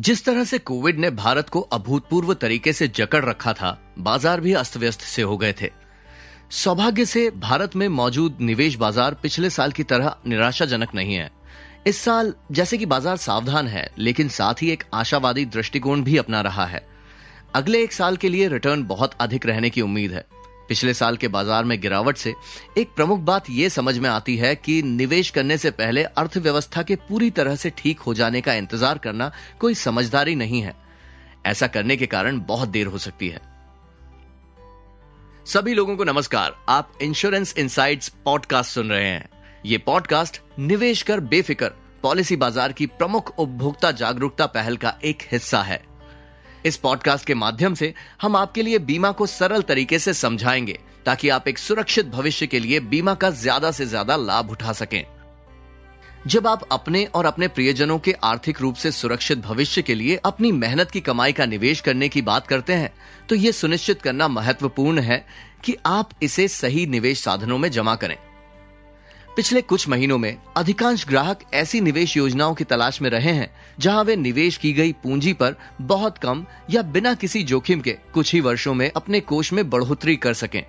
[0.00, 4.52] जिस तरह से कोविड ने भारत को अभूतपूर्व तरीके से जकड़ रखा था, बाज़ार भी
[4.52, 5.70] अस्त व्यस्त से हो गए थे।
[6.50, 11.30] सौभाग्य से भारत में मौजूद निवेश बाज़ार पिछले साल की तरह निराशाजनक नहीं है।
[11.86, 16.40] इस साल जैसे कि बाज़ार सावधान है, लेकिन साथ ही एक आशावादी दृष्टिकोण भी अपना
[16.40, 16.86] रहा है।
[17.54, 20.24] अगले एक साल के लिए रिटर्न बहुत अधिक रहने की उम्मीद है।
[20.70, 22.34] पिछले साल के बाज़ार में गिरावट से
[22.78, 26.96] एक प्रमुख बात यह समझ में आती है कि निवेश करने से पहले अर्थव्यवस्था के
[27.08, 30.74] पूरी तरह से ठीक हो जाने का इंतज़ार करना कोई समझदारी नहीं है।
[31.46, 33.40] ऐसा करने के कारण बहुत देर हो सकती है।
[35.46, 39.28] सभी लोगों को नमस्कार, आप इंश्योरेंस इनसाइड्स पॉडकास्ट सुन रहे हैं।
[39.66, 45.62] ये पॉडकास्ट निवेश कर बेफिक्र, पॉलिसी बाज़ार की प्रमुख उपभोक्ता जागरूकता पहल का एक हिस्सा
[45.62, 45.89] है।
[46.66, 47.92] इस पॉडकास्ट के माध्यम से
[48.22, 52.58] हम आपके लिए बीमा को सरल तरीके से समझाएँगे, ताकि आप एक सुरक्षित भविष्य के
[52.58, 55.04] लिए बीमा का ज़्यादा से ज़्यादा लाभ उठा सकें।
[56.26, 60.52] जब आप अपने और अपने प्रियजनों के आर्थिक रूप से सुरक्षित भविष्य के लिए अपनी
[60.52, 62.92] मेहनत की कमाई का निवेश करने की बात करते हैं
[63.28, 65.24] तो ये सुनिश्चित करना महत्वपूर्ण है
[65.64, 68.16] कि आप इसे सही निवेश साधनों में जमा करें।
[69.40, 74.02] पिछले कुछ महीनों में अधिकांश ग्राहक ऐसी निवेश योजनाओं की तलाश में रहे हैं, जहाँ
[74.04, 78.40] वे निवेश की गई पूंजी पर बहुत कम या बिना किसी जोखिम के कुछ ही
[78.40, 80.62] वर्षों में अपने कोष में बढ़ोतरी कर सकें।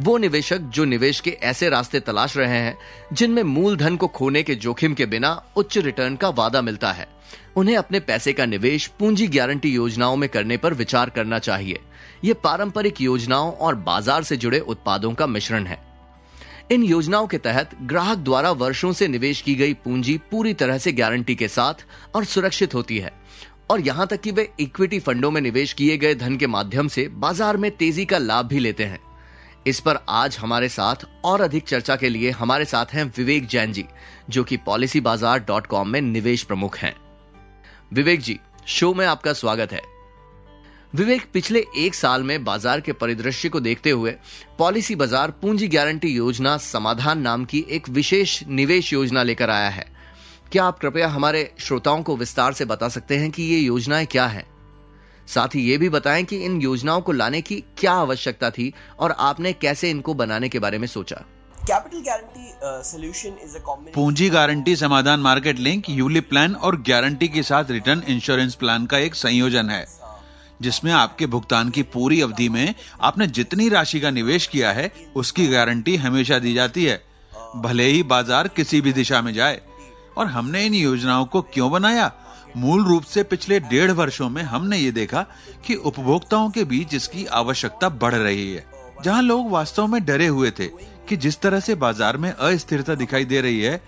[0.00, 2.76] वो निवेशक जो निवेश के ऐसे रास्ते तलाश रहे हैं,
[3.12, 7.08] जिनमें मूलधन को खोने के जोखिम के बिना उच्च रिटर्न का वादा मिलता है,
[7.56, 11.80] उन्हें अपने पैसे का निवेश पूंजी गारंटी योजनाओं में करने पर विचार करना चाहिए।
[12.24, 15.85] ये पारंपरिक योजनाओं और बाज़ार से जुड़े उत्पादों का मिश्रण है।
[16.72, 20.92] इन योजनाओं के तहत ग्राहक द्वारा वर्षों से निवेश की गई पूंजी पूरी तरह से
[20.92, 23.12] गारंटी के साथ और सुरक्षित होती है।
[23.70, 27.06] और यहाँ तक कि वे इक्विटी फंडों में निवेश किए गए धन के माध्यम से
[27.08, 28.98] बाज़ार में तेज़ी का लाभ भी लेते हैं।
[29.66, 33.72] इस पर आज हमारे साथ और अधिक चर्चा के लिए हमारे साथ हैं विवेक जैन
[33.72, 33.84] जी,
[34.30, 36.94] जो कि पॉलिसी बाज़ार डॉट कॉम में निवेश प्रमुख हैं।
[37.92, 39.82] विवेक जी, शो में आपका स्वागत है।
[40.92, 44.10] विवेक पिछले एक साल में बाज़ार के परिदृश्य को देखते हुए
[44.58, 49.86] पॉलिसी बाज़ार पूंजी गारंटी योजना समाधान नाम की एक विशेष निवेश योजना लेकर आया है।
[50.52, 54.26] क्या आप कृपया हमारे श्रोताओं को विस्तार से बता सकते हैं कि ये योजनाएँ क्या
[54.26, 54.44] है?
[55.28, 59.16] साथ ही ये भी बताएँ कि इन योजनाओं को लाने की क्या आवश्यकता थी और
[59.20, 61.24] आपने कैसे इनको बनाने के बारे में सोचा?
[61.60, 62.52] Capital guarantee
[62.90, 63.60] solution is a
[63.94, 68.98] पूंजी गारंटी समाधान मार्केट लिंक यूलिप प्लान और गारंटी के साथ रिटर्न इंश्योरेंस प्लान का
[68.98, 69.84] एक संयोजन है।
[70.62, 75.46] जिसमें आपके भुगतान की पूरी अवधि में आपने जितनी राशि का निवेश किया है, उसकी
[75.46, 77.02] गारंटी हमेशा दी जाती है।
[77.56, 79.60] भले ही बाज़ार किसी भी दिशा में जाए।
[80.16, 82.12] और हमने इन योजनाओं को क्यों बनाया?
[82.56, 85.24] मूल रूप से पिछले डेढ़ वर्षों में हमने ये देखा
[85.66, 88.64] कि उपभोक्ताओं के बीच इसकी आवश्यकता बढ़ रही है।
[89.04, 90.66] जहाँ लोग वास्तव में डरे हुए थे
[91.08, 93.80] कि जिस तरह से बाज़ार में अस्थिरता दिखाई दे रही है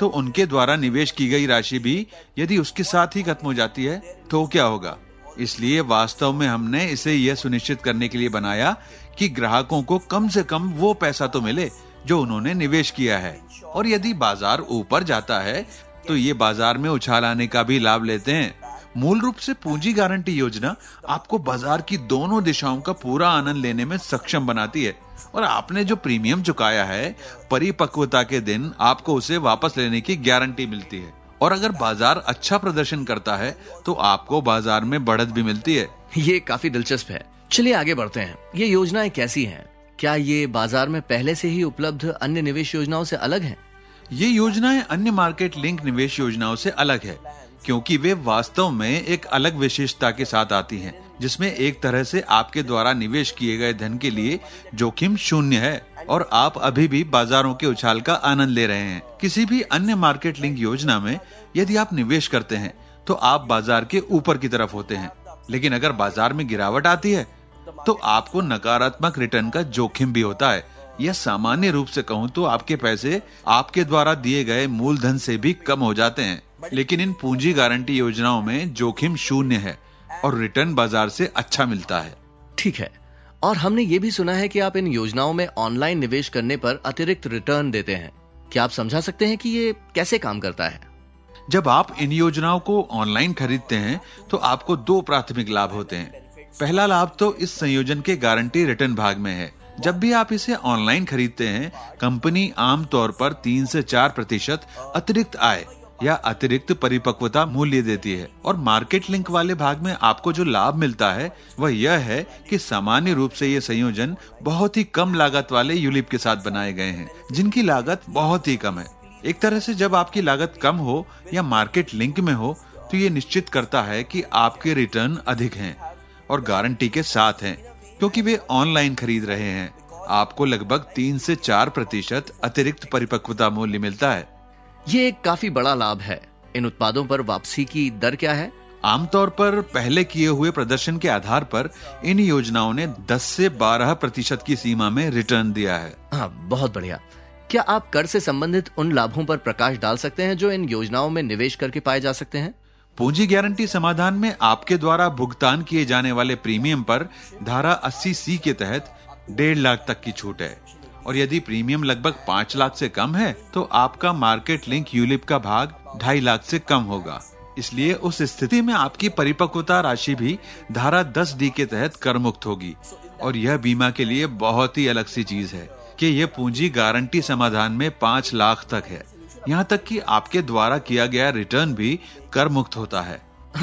[0.00, 2.06] तो उनके द्वारा निवेश की गई राशि भी
[2.38, 3.98] यदि उसके साथ ही खत्म हो जाती है
[4.30, 4.96] तो क्या होगा?
[5.38, 8.76] इसलिए वास्तव में हमने इसे यह सुनिश्चित करने के लिए बनाया
[9.18, 11.70] कि ग्राहकों को कम से कम वो पैसा तो मिले
[12.06, 15.66] जो उन्होंने निवेश किया है। और यदि बाज़ार ऊपर जाता है
[16.08, 18.54] तो ये बाज़ार में उछाल आने का भी लाभ लेते हैं।
[18.96, 20.74] मूल रूप से पूंजी गारंटी योजना
[21.08, 24.94] आपको बाज़ार की दोनों दिशाओं का पूरा आनंद लेने में सक्षम बनाती है।
[25.34, 27.14] और आपने जो प्रीमियम चुकाया है,
[27.50, 31.12] परिपक्वता के दिन आपको उसे वापस लेने की गारंटी मिलती है।
[31.42, 33.56] और अगर बाज़ार अच्छा प्रदर्शन करता है
[33.86, 38.20] तो आपको बाज़ार में बढ़त भी मिलती है ये काफ़ी दिलचस्प है चलिए आगे बढ़ते
[38.20, 39.64] हैं ये योजनाएँ कैसी हैं?
[39.98, 43.56] क्या ये बाज़ार में पहले से ही उपलब्ध अन्य निवेश योजनाओं से अलग हैं?
[44.12, 47.18] ये योजनाएँ अन्य मार्केट लिंक निवेश योजनाओं से अलग है
[47.64, 52.20] क्योंकि वे वास्तव में एक अलग विशेषता के साथ आती हैं, जिसमें एक तरह से
[52.30, 54.38] आपके द्वारा निवेश किए गए धन के लिए
[54.74, 59.02] जोखिम शून्य है और आप अभी भी बाजारों के उछाल का आनंद ले रहे हैं।
[59.20, 61.18] किसी भी अन्य मार्केट लिंक योजना में
[61.56, 62.74] यदि आप निवेश करते हैं
[63.06, 65.10] तो आप बाज़ार के ऊपर की तरफ़ होते हैं।
[65.50, 67.26] लेकिन अगर बाज़ार में गिरावट आती है
[67.86, 70.66] तो आपको नकारात्मक रिटर्न का जोखिम भी होता है।
[71.00, 75.52] यह सामान्य रूप से कहूँ तो आपके पैसे आपके द्वारा दिए गए मूलधन से भी
[75.66, 76.42] कम हो जाते हैं।
[76.72, 79.76] लेकिन इन पूंजी गारंटी योजनाओं में जोखिम शून्य है।
[80.24, 82.14] और रिटर्न बाज़ार से अच्छा मिलता है।
[82.58, 82.90] ठीक है।
[83.42, 86.80] और हमने ये भी सुना है कि आप इन योजनाओं में ऑनलाइन निवेश करने पर
[86.86, 88.10] अतिरिक्त रिटर्न देते हैं।
[88.52, 90.80] क्या आप समझा सकते हैं कि ये कैसे काम करता है?
[91.50, 94.00] जब आप इन योजनाओं को ऑनलाइन खरीदते हैं
[94.30, 96.22] तो आपको दो प्राथमिक लाभ होते हैं।
[96.60, 100.54] पहला लाभ तो इस संयोजन के गारंटी रिटर्न भाग में है। जब भी आप इसे
[100.54, 101.70] ऑनलाइन खरीदते हैं
[102.00, 105.64] कंपनी आमतौर पर तीन से चार प्रतिशत अतिरिक्त आय
[106.02, 110.74] या अतिरिक्त परिपक्वता मूल्य देती है। और मार्केट लिंक वाले भाग में आपको जो लाभ
[110.74, 115.52] मिलता है, वह यह है कि सामान्य रूप से ये संयोजन बहुत ही कम लागत
[115.52, 118.86] वाले यूलिप के साथ बनाए गए हैं, जिनकी लागत बहुत ही कम है।
[119.24, 123.08] एक तरह से जब आपकी लागत कम हो या मार्केट लिंक में हो तो ये
[123.10, 125.76] निश्चित करता है कि आपके रिटर्न अधिक हैं
[126.30, 127.56] और गारंटी के साथ हैं,
[127.98, 129.72] क्योंकि वे ऑनलाइन खरीद रहे हैं।
[130.08, 134.28] आपको लगभग तीन से चार प्रतिशत अतिरिक्त परिपक्वता मूल्य मिलता है।
[134.88, 136.22] ये एक काफ़ी बड़ा लाभ है।
[136.56, 138.52] इन उत्पादों पर वापसी की दर क्या है?
[138.84, 141.70] आमतौर पर पहले किए हुए प्रदर्शन के आधार पर
[142.04, 146.74] इन योजनाओं ने 10 से 12 प्रतिशत की सीमा में रिटर्न दिया है। हाँ बहुत
[146.74, 147.00] बढ़िया।
[147.50, 151.10] क्या आप कर से संबंधित उन लाभों पर प्रकाश डाल सकते हैं जो इन योजनाओं
[151.10, 152.54] में निवेश करके पाए जा सकते हैं?
[152.98, 157.08] पूंजी गारंटी समाधान में आपके द्वारा भुगतान किए जाने वाले प्रीमियम पर
[157.42, 158.96] धारा 80 सी के तहत
[159.30, 163.32] डेढ़ लाख तक की छूट है। और यदि प्रीमियम लगभग पाँच लाख से कम है
[163.54, 167.20] तो आपका मार्केट लिंक यूलिप का भाग ढाई लाख से कम होगा।
[167.58, 170.38] इसलिए उस स्थिति में आपकी परिपक्वता राशि भी
[170.72, 172.74] धारा 10 डी के तहत कर मुक्त होगी।
[173.22, 175.68] और यह बीमा के लिए बहुत ही अलग सी चीज़ है
[175.98, 179.04] कि यह पूंजी गारंटी समाधान में पाँच लाख तक है।
[179.48, 181.98] यहाँ तक कि आपके द्वारा किया गया रिटर्न भी
[182.32, 183.20] कर मुक्त होता है।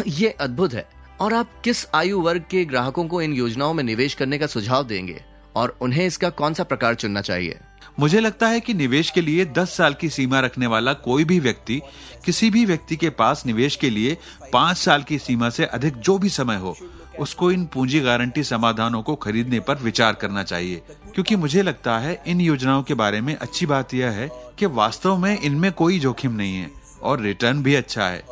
[0.07, 0.89] ये अद्भुत है।
[1.21, 4.83] और आप किस आयु वर्ग के ग्राहकों को इन योजनाओं में निवेश करने का सुझाव
[4.83, 5.23] देंगे?
[5.55, 7.59] और उन्हें इसका कौन सा प्रकार चुनना चाहिए?
[7.99, 11.39] मुझे लगता है कि निवेश के लिए 10 साल की सीमा रखने वाला कोई भी
[11.39, 11.81] व्यक्ति,
[12.25, 14.17] किसी भी व्यक्ति के पास निवेश के लिए
[14.53, 16.77] पाँच साल की सीमा से अधिक जो भी समय हो,
[17.19, 20.81] उसको इन पूंजी गारंटी समाधानों को खरीदने पर विचार करना चाहिए।
[21.13, 25.17] क्योंकि मुझे लगता है इन योजनाओं के बारे में अच्छी बात यह है कि वास्तव
[25.17, 26.71] में इनमें कोई जोखिम नहीं है
[27.01, 28.23] और रिटर्न भी अच्छा है,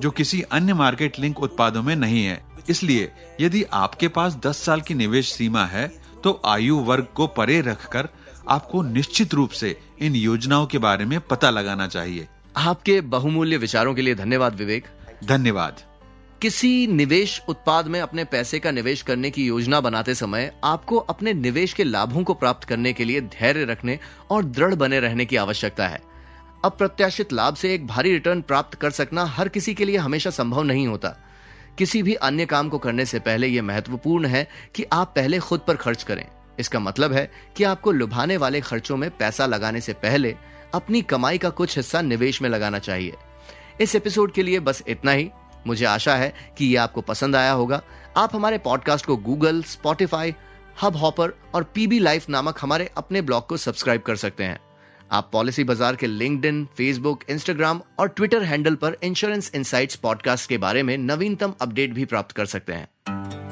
[0.00, 4.80] जो किसी अन्य मार्केट लिंक उत्पादों में नहीं है। इसलिए यदि आपके पास 10 साल
[4.80, 8.08] की निवेश सीमा है तो आयु वर्ग को परे रखकर
[8.48, 13.94] आपको निश्चित रूप से इन योजनाओं के बारे में पता लगाना चाहिए। आपके बहुमूल्य विचारों
[13.94, 14.84] के लिए धन्यवाद विवेक।
[15.24, 15.80] धन्यवाद।
[16.42, 21.32] किसी निवेश उत्पाद में अपने पैसे का निवेश करने की योजना बनाते समय आपको अपने
[21.32, 23.98] निवेश के लाभों को प्राप्त करने के लिए धैर्य रखने
[24.30, 26.02] और दृढ़ बने रहने की आवश्यकता है।
[26.64, 30.62] अप्रत्याशित लाभ से एक भारी रिटर्न प्राप्त कर सकना हर किसी के लिए हमेशा संभव
[30.62, 31.16] नहीं होता।
[31.78, 35.60] किसी भी अन्य काम को करने से पहले यह महत्वपूर्ण है कि आप पहले खुद
[35.60, 36.26] पर खर्च करें।
[36.58, 40.36] इसका मतलब है कि आपको लुभाने वाले खर्चों में पैसा लगाने से पहले
[40.74, 43.12] अपनी कमाई का कुछ हिस्सा निवेश में लगाना चाहिए।
[43.80, 45.30] इस एपिसोड के लिए बस इतना ही।
[45.66, 47.82] मुझे आशा है कि ये आपको पसंद आया होगा।
[48.16, 50.34] आप हमारे पॉडकास्ट को गूगल, स्पॉटिफाई,
[50.82, 54.58] हब हॉपर और पीबी लाइफ नामक हमारे अपने ब्लॉग को सब्सक्राइब कर सकते हैं।
[55.12, 60.58] आप पॉलिसी बाज़ार के लिंक्डइन, फेसबुक इंस्टाग्राम और ट्विटर हैंडल पर इंश्योरेंस इनसाइट्स पॉडकास्ट के
[60.58, 63.43] बारे में नवीनतम अपडेट भी प्राप्त कर सकते हैं।